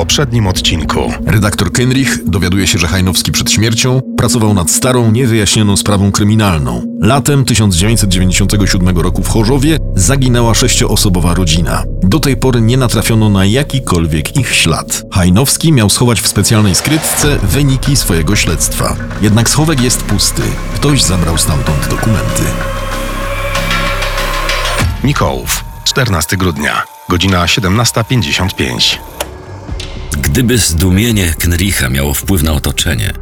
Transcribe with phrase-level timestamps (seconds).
[0.00, 1.12] poprzednim odcinku.
[1.26, 6.82] Redaktor Kenrich dowiaduje się, że Hajnowski przed śmiercią pracował nad starą, niewyjaśnioną sprawą kryminalną.
[7.00, 11.84] Latem 1997 roku w Chorzowie zaginęła sześcioosobowa rodzina.
[12.02, 15.02] Do tej pory nie natrafiono na jakikolwiek ich ślad.
[15.12, 18.96] Hajnowski miał schować w specjalnej skrytce wyniki swojego śledztwa.
[19.22, 20.42] Jednak schowek jest pusty.
[20.74, 22.42] Ktoś zabrał stamtąd dokumenty.
[25.04, 29.09] Mikołów, 14 grudnia, godzina 17.55.
[30.30, 33.12] Gdyby zdumienie Knricha miało wpływ na otoczenie,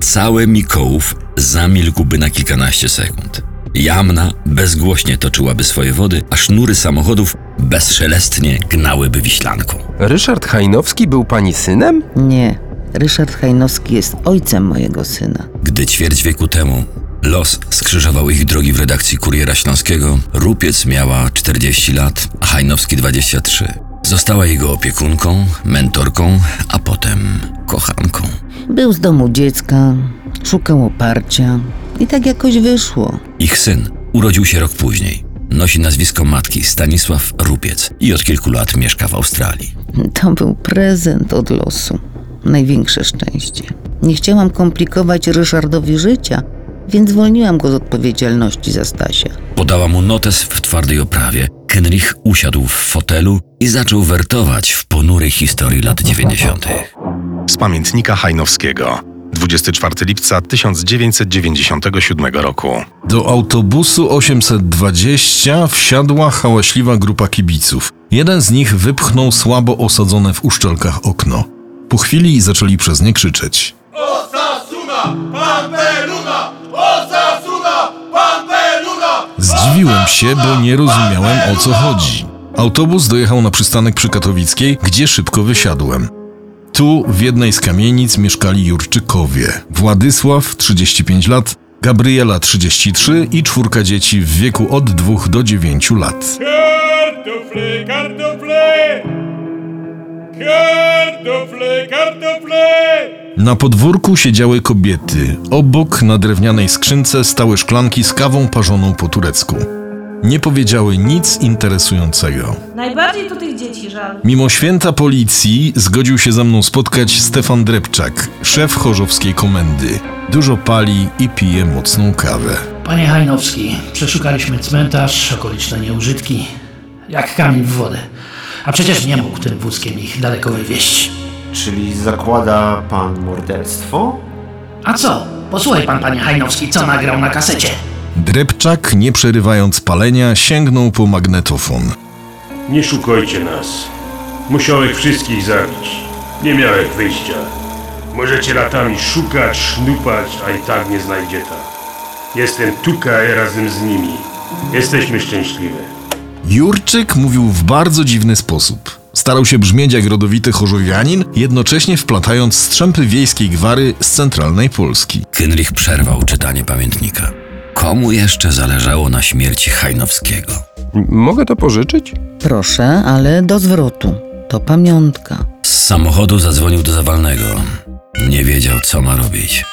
[0.00, 3.42] cały Mikołów zamilkłby na kilkanaście sekund.
[3.74, 9.78] Jamna bezgłośnie toczyłaby swoje wody, a sznury samochodów bezszelestnie gnałyby wiślanką.
[9.98, 12.02] Ryszard Hajnowski był pani synem?
[12.16, 12.58] Nie,
[12.94, 15.48] Ryszard Hajnowski jest ojcem mojego syna.
[15.62, 16.84] Gdy ćwierć wieku temu
[17.22, 23.83] los skrzyżował ich drogi w redakcji Kuriera Śląskiego, Rupiec miała 40 lat, a Hajnowski 23.
[24.04, 28.22] Została jego opiekunką, mentorką, a potem kochanką.
[28.70, 29.94] Był z domu dziecka,
[30.44, 31.60] szukał oparcia
[32.00, 33.18] i tak jakoś wyszło.
[33.38, 35.24] Ich syn urodził się rok później.
[35.50, 39.74] Nosi nazwisko matki Stanisław Rupiec i od kilku lat mieszka w Australii.
[40.14, 41.98] To był prezent od losu.
[42.44, 43.64] Największe szczęście.
[44.02, 46.42] Nie chciałam komplikować Ryszardowi życia,
[46.88, 49.28] więc zwolniłam go z odpowiedzialności za Stasia.
[49.54, 51.48] Podała mu notes w twardej oprawie.
[51.74, 56.66] Kenrich usiadł w fotelu i zaczął wertować w ponurej historii lat 90.
[57.50, 59.00] Z pamiętnika Hajnowskiego.
[59.32, 62.84] 24 lipca 1997 roku.
[63.08, 67.92] Do autobusu 820 wsiadła hałaśliwa grupa kibiców.
[68.10, 71.44] Jeden z nich wypchnął słabo osadzone w uszczelkach okno.
[71.88, 73.74] Po chwili zaczęli przez nie krzyczeć.
[73.92, 76.50] Osasuna, Pampeluna!
[76.72, 79.26] Osasuna, Pampeluna!
[79.64, 82.26] Zdziwiłem się, bo nie rozumiałem o co chodzi.
[82.56, 86.08] Autobus dojechał na przystanek przy Katowickiej, gdzie szybko wysiadłem.
[86.72, 89.52] Tu w jednej z kamienic mieszkali Jurczykowie.
[89.70, 96.38] Władysław, 35 lat, Gabriela, 33 i czwórka dzieci w wieku od 2 do 9 lat.
[96.38, 99.02] Kartofle, kartofle!
[100.38, 103.23] Kartofle, kartofle!
[103.36, 105.36] Na podwórku siedziały kobiety.
[105.50, 109.56] Obok na drewnianej skrzynce stały szklanki z kawą parzoną po turecku.
[110.22, 112.56] Nie powiedziały nic interesującego.
[112.74, 114.16] Najbardziej to tych dzieci żal.
[114.24, 120.00] Mimo święta policji zgodził się ze mną spotkać Stefan Drepczak, szef chorzowskiej komendy.
[120.32, 122.56] Dużo pali i pije mocną kawę.
[122.84, 126.46] Panie Hajnowski, przeszukaliśmy cmentarz, okoliczne nieużytki,
[127.08, 127.98] jak kamień w wodę.
[128.64, 131.23] A przecież nie mógł tym wózkiem ich daleko wywieźć.
[131.54, 134.16] Czyli zakłada pan morderstwo?
[134.84, 135.26] A co?
[135.50, 137.68] Posłuchaj pan, panie Hajnowski, co nagrał na kasecie.
[138.16, 141.82] Drepczak, nie przerywając palenia, sięgnął po magnetofon.
[142.68, 143.66] Nie szukajcie nas.
[144.50, 145.90] Musiałeś wszystkich zabić.
[146.42, 147.34] Nie miałeś wyjścia.
[148.14, 151.54] Możecie latami szukać, sznupać, a i tak nie znajdziecie.
[152.34, 154.16] Jestem tutaj razem z nimi.
[154.72, 155.74] Jesteśmy szczęśliwi.
[156.46, 159.03] Jurczyk mówił w bardzo dziwny sposób.
[159.14, 165.24] Starał się brzmieć jak rodowity chorzowianin, jednocześnie wplatając strzępy wiejskiej gwary z centralnej Polski.
[165.32, 167.30] Kenrich przerwał czytanie pamiętnika.
[167.74, 170.52] Komu jeszcze zależało na śmierci Hajnowskiego?
[171.08, 172.12] Mogę to pożyczyć?
[172.40, 174.14] Proszę, ale do zwrotu.
[174.48, 175.44] To pamiątka.
[175.62, 177.44] Z samochodu zadzwonił do Zawalnego.
[178.28, 179.64] Nie wiedział, co ma robić.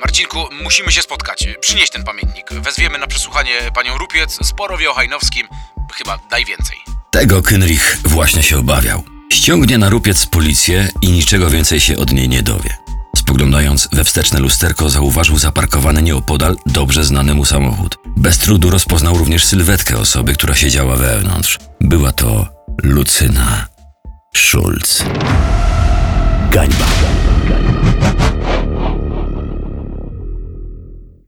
[0.00, 1.48] Marcinku, musimy się spotkać.
[1.60, 2.52] Przynieś ten pamiętnik.
[2.52, 5.46] Wezwiemy na przesłuchanie panią Rupiec, sporo wie o Hajnowskim.
[5.94, 6.93] Chyba daj więcej.
[7.14, 9.02] Tego Kenrich właśnie się obawiał.
[9.32, 12.76] Ściągnie na rupiec policję i niczego więcej się od niej nie dowie.
[13.16, 17.98] Spoglądając we wsteczne lusterko, zauważył zaparkowany nieopodal dobrze znany mu samochód.
[18.16, 21.58] Bez trudu rozpoznał również sylwetkę osoby, która siedziała wewnątrz.
[21.80, 22.48] Była to
[22.82, 23.66] Lucyna
[24.36, 25.04] Schulz.
[26.50, 26.86] Gańba.